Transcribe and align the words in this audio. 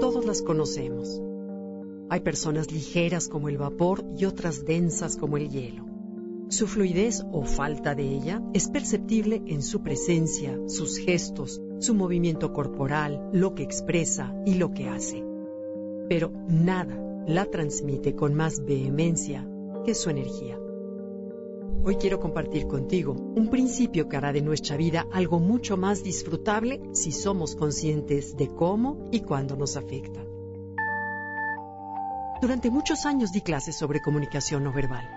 Todos 0.00 0.24
las 0.24 0.42
conocemos. 0.42 1.20
Hay 2.08 2.20
personas 2.20 2.70
ligeras 2.70 3.28
como 3.28 3.48
el 3.48 3.58
vapor 3.58 4.04
y 4.16 4.26
otras 4.26 4.64
densas 4.64 5.16
como 5.16 5.36
el 5.36 5.48
hielo. 5.48 5.86
Su 6.50 6.68
fluidez 6.68 7.24
o 7.32 7.42
falta 7.44 7.96
de 7.96 8.04
ella 8.04 8.40
es 8.54 8.68
perceptible 8.68 9.42
en 9.46 9.60
su 9.60 9.82
presencia, 9.82 10.56
sus 10.68 10.98
gestos, 10.98 11.60
su 11.80 11.94
movimiento 11.94 12.52
corporal, 12.52 13.28
lo 13.32 13.56
que 13.56 13.64
expresa 13.64 14.32
y 14.46 14.54
lo 14.54 14.72
que 14.72 14.88
hace. 14.88 15.24
Pero 16.08 16.32
nada 16.46 16.96
la 17.26 17.46
transmite 17.46 18.14
con 18.14 18.34
más 18.34 18.64
vehemencia 18.64 19.48
que 19.84 19.94
su 19.94 20.10
energía. 20.10 20.58
Hoy 21.84 21.96
quiero 21.96 22.20
compartir 22.20 22.66
contigo 22.66 23.12
un 23.12 23.48
principio 23.48 24.08
que 24.08 24.16
hará 24.16 24.32
de 24.32 24.42
nuestra 24.42 24.76
vida 24.76 25.06
algo 25.12 25.38
mucho 25.38 25.76
más 25.76 26.02
disfrutable 26.02 26.80
si 26.92 27.12
somos 27.12 27.56
conscientes 27.56 28.36
de 28.36 28.48
cómo 28.48 29.08
y 29.10 29.20
cuándo 29.20 29.56
nos 29.56 29.76
afecta. 29.76 30.20
Durante 32.40 32.70
muchos 32.70 33.06
años 33.06 33.32
di 33.32 33.40
clases 33.40 33.76
sobre 33.76 34.00
comunicación 34.00 34.64
no 34.64 34.72
verbal. 34.72 35.08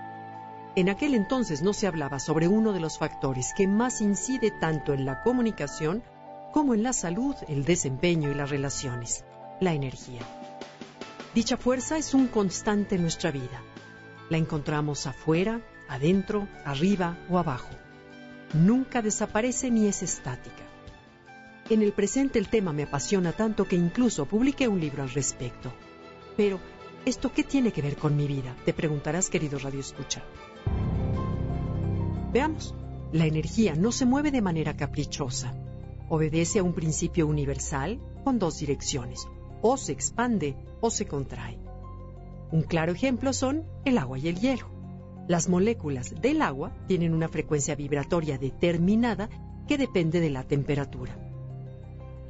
En 0.75 0.89
aquel 0.89 1.15
entonces 1.15 1.61
no 1.61 1.73
se 1.73 1.87
hablaba 1.87 2.19
sobre 2.19 2.47
uno 2.47 2.73
de 2.73 2.79
los 2.79 2.97
factores 2.97 3.53
que 3.55 3.67
más 3.67 3.99
incide 3.99 4.51
tanto 4.51 4.93
en 4.93 5.05
la 5.05 5.21
comunicación 5.21 6.03
como 6.53 6.73
en 6.73 6.83
la 6.83 6.93
salud, 6.93 7.35
el 7.47 7.65
desempeño 7.65 8.31
y 8.31 8.35
las 8.35 8.49
relaciones, 8.49 9.25
la 9.59 9.73
energía. 9.73 10.21
Dicha 11.35 11.57
fuerza 11.57 11.97
es 11.97 12.13
un 12.13 12.27
constante 12.27 12.95
en 12.95 13.01
nuestra 13.01 13.31
vida. 13.31 13.61
La 14.29 14.37
encontramos 14.37 15.07
afuera, 15.07 15.61
adentro, 15.91 16.47
arriba 16.63 17.17
o 17.29 17.37
abajo. 17.37 17.69
Nunca 18.53 19.01
desaparece 19.01 19.69
ni 19.69 19.87
es 19.87 20.01
estática. 20.01 20.63
En 21.69 21.81
el 21.81 21.91
presente 21.91 22.39
el 22.39 22.47
tema 22.47 22.71
me 22.73 22.83
apasiona 22.83 23.33
tanto 23.33 23.65
que 23.65 23.75
incluso 23.75 24.25
publiqué 24.25 24.67
un 24.67 24.79
libro 24.79 25.03
al 25.03 25.09
respecto. 25.09 25.71
Pero, 26.37 26.59
¿esto 27.05 27.31
qué 27.33 27.43
tiene 27.43 27.71
que 27.71 27.81
ver 27.81 27.97
con 27.97 28.15
mi 28.15 28.25
vida? 28.25 28.55
Te 28.65 28.73
preguntarás, 28.73 29.29
querido 29.29 29.59
Radio 29.59 29.81
Escucha. 29.81 30.23
Veamos, 32.31 32.73
la 33.11 33.25
energía 33.25 33.75
no 33.75 33.91
se 33.91 34.05
mueve 34.05 34.31
de 34.31 34.41
manera 34.41 34.77
caprichosa. 34.77 35.53
Obedece 36.07 36.59
a 36.59 36.63
un 36.63 36.73
principio 36.73 37.27
universal 37.27 37.99
con 38.23 38.39
dos 38.39 38.59
direcciones. 38.59 39.27
O 39.61 39.75
se 39.75 39.91
expande 39.91 40.55
o 40.79 40.89
se 40.89 41.05
contrae. 41.05 41.59
Un 42.51 42.63
claro 42.63 42.93
ejemplo 42.93 43.33
son 43.33 43.65
el 43.83 43.97
agua 43.97 44.17
y 44.17 44.29
el 44.29 44.39
hielo. 44.39 44.70
Las 45.31 45.47
moléculas 45.47 46.13
del 46.21 46.41
agua 46.41 46.73
tienen 46.89 47.13
una 47.13 47.29
frecuencia 47.29 47.73
vibratoria 47.73 48.37
determinada 48.37 49.29
que 49.65 49.77
depende 49.77 50.19
de 50.19 50.29
la 50.29 50.43
temperatura. 50.43 51.17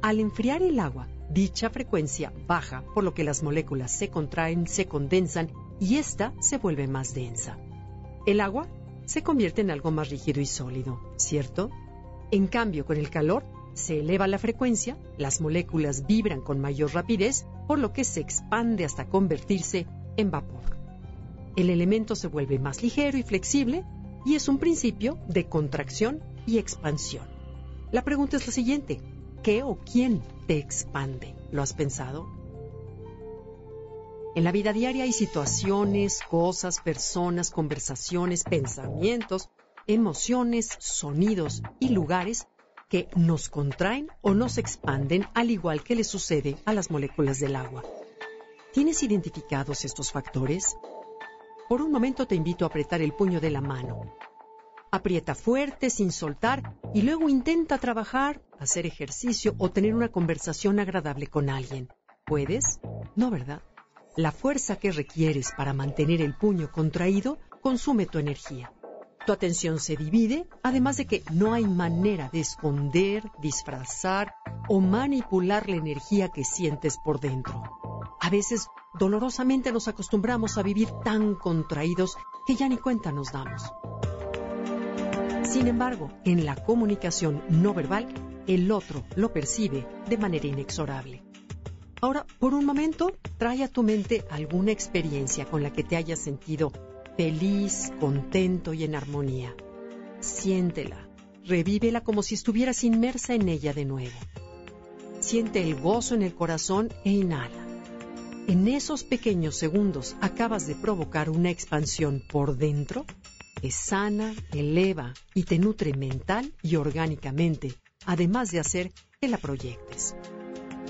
Al 0.02 0.20
enfriar 0.20 0.62
el 0.62 0.78
agua, 0.78 1.08
dicha 1.28 1.68
frecuencia 1.68 2.32
baja, 2.46 2.84
por 2.94 3.02
lo 3.02 3.12
que 3.12 3.24
las 3.24 3.42
moléculas 3.42 3.90
se 3.90 4.08
contraen, 4.08 4.68
se 4.68 4.86
condensan 4.86 5.50
y 5.80 5.96
ésta 5.96 6.32
se 6.38 6.58
vuelve 6.58 6.86
más 6.86 7.12
densa. 7.12 7.58
El 8.24 8.40
agua 8.40 8.68
se 9.04 9.24
convierte 9.24 9.62
en 9.62 9.72
algo 9.72 9.90
más 9.90 10.08
rígido 10.08 10.40
y 10.40 10.46
sólido, 10.46 11.00
¿cierto? 11.16 11.70
En 12.30 12.46
cambio, 12.46 12.86
con 12.86 12.98
el 12.98 13.10
calor, 13.10 13.44
se 13.74 13.98
eleva 13.98 14.28
la 14.28 14.38
frecuencia, 14.38 14.96
las 15.18 15.40
moléculas 15.40 16.06
vibran 16.06 16.40
con 16.40 16.60
mayor 16.60 16.94
rapidez, 16.94 17.46
por 17.66 17.80
lo 17.80 17.92
que 17.92 18.04
se 18.04 18.20
expande 18.20 18.84
hasta 18.84 19.08
convertirse 19.08 19.88
en 20.16 20.30
vapor. 20.30 20.81
El 21.56 21.70
elemento 21.70 22.16
se 22.16 22.28
vuelve 22.28 22.58
más 22.58 22.82
ligero 22.82 23.18
y 23.18 23.22
flexible 23.22 23.84
y 24.24 24.36
es 24.36 24.48
un 24.48 24.58
principio 24.58 25.18
de 25.28 25.48
contracción 25.48 26.22
y 26.46 26.58
expansión. 26.58 27.26
La 27.90 28.02
pregunta 28.02 28.36
es 28.36 28.46
la 28.46 28.52
siguiente, 28.52 29.00
¿qué 29.42 29.62
o 29.62 29.78
quién 29.78 30.22
te 30.46 30.58
expande? 30.58 31.34
¿Lo 31.50 31.62
has 31.62 31.74
pensado? 31.74 32.26
En 34.34 34.44
la 34.44 34.52
vida 34.52 34.72
diaria 34.72 35.04
hay 35.04 35.12
situaciones, 35.12 36.20
cosas, 36.30 36.80
personas, 36.80 37.50
conversaciones, 37.50 38.44
pensamientos, 38.44 39.50
emociones, 39.86 40.70
sonidos 40.78 41.62
y 41.80 41.90
lugares 41.90 42.46
que 42.88 43.08
nos 43.14 43.50
contraen 43.50 44.08
o 44.22 44.32
nos 44.32 44.56
expanden 44.56 45.26
al 45.34 45.50
igual 45.50 45.82
que 45.82 45.96
le 45.96 46.04
sucede 46.04 46.56
a 46.64 46.72
las 46.72 46.90
moléculas 46.90 47.40
del 47.40 47.56
agua. 47.56 47.82
¿Tienes 48.72 49.02
identificados 49.02 49.84
estos 49.84 50.12
factores? 50.12 50.76
Por 51.72 51.80
un 51.80 51.90
momento 51.90 52.26
te 52.26 52.34
invito 52.34 52.66
a 52.66 52.68
apretar 52.68 53.00
el 53.00 53.14
puño 53.14 53.40
de 53.40 53.48
la 53.48 53.62
mano. 53.62 54.14
Aprieta 54.90 55.34
fuerte, 55.34 55.88
sin 55.88 56.12
soltar, 56.12 56.76
y 56.92 57.00
luego 57.00 57.30
intenta 57.30 57.78
trabajar, 57.78 58.42
hacer 58.58 58.84
ejercicio 58.84 59.54
o 59.56 59.70
tener 59.70 59.94
una 59.94 60.10
conversación 60.10 60.80
agradable 60.80 61.28
con 61.28 61.48
alguien. 61.48 61.88
¿Puedes? 62.26 62.78
No, 63.16 63.30
¿verdad? 63.30 63.62
La 64.18 64.32
fuerza 64.32 64.76
que 64.76 64.92
requieres 64.92 65.54
para 65.56 65.72
mantener 65.72 66.20
el 66.20 66.36
puño 66.36 66.70
contraído 66.70 67.38
consume 67.62 68.04
tu 68.04 68.18
energía. 68.18 68.70
Tu 69.24 69.32
atención 69.32 69.78
se 69.78 69.96
divide, 69.96 70.46
además 70.62 70.98
de 70.98 71.06
que 71.06 71.22
no 71.32 71.54
hay 71.54 71.64
manera 71.64 72.28
de 72.30 72.40
esconder, 72.40 73.30
disfrazar 73.40 74.34
o 74.68 74.80
manipular 74.80 75.70
la 75.70 75.76
energía 75.76 76.28
que 76.28 76.44
sientes 76.44 76.98
por 77.02 77.18
dentro. 77.18 77.62
A 78.20 78.28
veces, 78.28 78.68
dolorosamente 78.98 79.72
nos 79.72 79.88
acostumbramos 79.88 80.58
a 80.58 80.62
vivir 80.62 80.88
tan 81.04 81.34
contraídos 81.34 82.16
que 82.46 82.56
ya 82.56 82.68
ni 82.68 82.76
cuenta 82.76 83.12
nos 83.12 83.32
damos. 83.32 83.72
Sin 85.44 85.66
embargo, 85.66 86.10
en 86.24 86.44
la 86.44 86.56
comunicación 86.56 87.42
no 87.48 87.74
verbal, 87.74 88.08
el 88.46 88.70
otro 88.72 89.04
lo 89.16 89.32
percibe 89.32 89.86
de 90.08 90.18
manera 90.18 90.46
inexorable. 90.46 91.22
Ahora, 92.00 92.26
por 92.38 92.54
un 92.54 92.64
momento, 92.64 93.12
trae 93.38 93.62
a 93.62 93.68
tu 93.68 93.82
mente 93.82 94.24
alguna 94.30 94.72
experiencia 94.72 95.44
con 95.44 95.62
la 95.62 95.72
que 95.72 95.84
te 95.84 95.96
hayas 95.96 96.18
sentido 96.18 96.72
feliz, 97.16 97.92
contento 98.00 98.72
y 98.72 98.84
en 98.84 98.94
armonía. 98.94 99.54
Siéntela, 100.20 101.08
revívela 101.44 102.02
como 102.02 102.22
si 102.22 102.34
estuvieras 102.34 102.82
inmersa 102.84 103.34
en 103.34 103.48
ella 103.48 103.72
de 103.72 103.84
nuevo. 103.84 104.18
Siente 105.20 105.62
el 105.62 105.80
gozo 105.80 106.14
en 106.14 106.22
el 106.22 106.34
corazón 106.34 106.88
e 107.04 107.10
inhala. 107.10 107.61
En 108.48 108.66
esos 108.66 109.04
pequeños 109.04 109.54
segundos 109.54 110.16
acabas 110.20 110.66
de 110.66 110.74
provocar 110.74 111.30
una 111.30 111.50
expansión 111.50 112.22
por 112.28 112.56
dentro 112.56 113.06
que 113.60 113.70
sana, 113.70 114.34
eleva 114.52 115.14
y 115.32 115.44
te 115.44 115.60
nutre 115.60 115.94
mental 115.94 116.52
y 116.60 116.74
orgánicamente, 116.74 117.74
además 118.04 118.50
de 118.50 118.58
hacer 118.58 118.92
que 119.20 119.28
la 119.28 119.38
proyectes. 119.38 120.16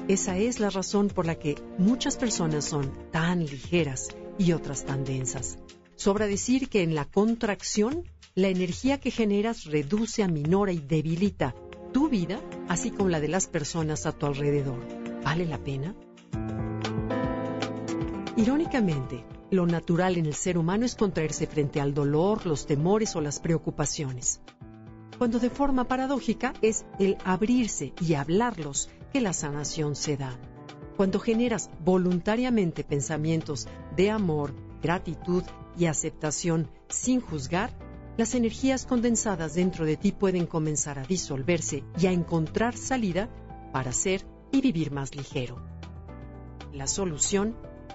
Esa 0.09 0.39
es 0.39 0.61
la 0.61 0.71
razón 0.71 1.09
por 1.09 1.27
la 1.27 1.39
que 1.39 1.57
muchas 1.77 2.17
personas 2.17 2.65
son 2.65 2.91
tan 3.11 3.45
ligeras 3.45 4.09
y 4.39 4.53
otras 4.53 4.87
tan 4.87 5.05
densas. 5.05 5.59
Sobra 5.95 6.27
decir 6.27 6.71
que 6.71 6.83
en 6.83 6.95
la 6.95 7.05
contracción, 7.05 8.05
la 8.35 8.49
energía 8.49 8.99
que 8.99 9.11
generas 9.11 9.67
reduce, 9.67 10.23
aminora 10.23 10.73
y 10.73 10.79
debilita 10.79 11.55
tu 11.93 12.09
vida, 12.09 12.41
así 12.69 12.91
como 12.91 13.11
la 13.11 13.21
de 13.21 13.29
las 13.29 13.47
personas 13.47 14.07
a 14.07 14.13
tu 14.13 14.25
alrededor. 14.25 14.81
¿Vale 15.23 15.45
la 15.45 15.59
pena? 15.59 15.95
Irónicamente, 18.43 19.25
lo 19.53 19.67
natural 19.67 20.17
en 20.17 20.27
el 20.27 20.35
ser 20.35 20.59
humano 20.59 20.85
es 20.85 20.97
contraerse 20.97 21.47
frente 21.47 21.81
al 21.81 21.95
dolor, 21.95 22.45
los 22.45 22.67
temores 22.67 23.15
o 23.15 23.21
las 23.21 23.39
preocupaciones. 23.39 24.41
Cuando 25.17 25.39
de 25.39 25.49
forma 25.49 25.85
paradójica 25.85 26.53
es 26.61 26.85
el 26.99 27.19
abrirse 27.25 27.93
y 28.01 28.15
hablarlos 28.15 28.91
que 29.13 29.21
la 29.21 29.33
sanación 29.33 29.95
se 29.95 30.17
da. 30.17 30.37
Cuando 30.97 31.21
generas 31.21 31.71
voluntariamente 31.85 32.83
pensamientos 32.83 33.69
de 33.95 34.11
amor, 34.11 34.53
gratitud 34.83 35.45
y 35.79 35.87
aceptación 35.87 36.69
sin 36.89 37.21
juzgar, 37.21 37.71
las 38.17 38.35
energías 38.35 38.87
condensadas 38.87 39.55
dentro 39.55 39.85
de 39.85 39.97
ti 39.97 40.11
pueden 40.11 40.47
comenzar 40.47 40.99
a 40.99 41.05
disolverse 41.05 41.85
y 41.97 42.09
a 42.09 42.13
encontrar 42.13 42.77
salida 42.77 43.29
para 43.73 43.93
ser 43.93 44.27
y 44.51 44.61
vivir 44.61 44.91
más 44.91 45.15
ligero. 45.15 45.63
La 46.73 46.89
solución 46.89 47.55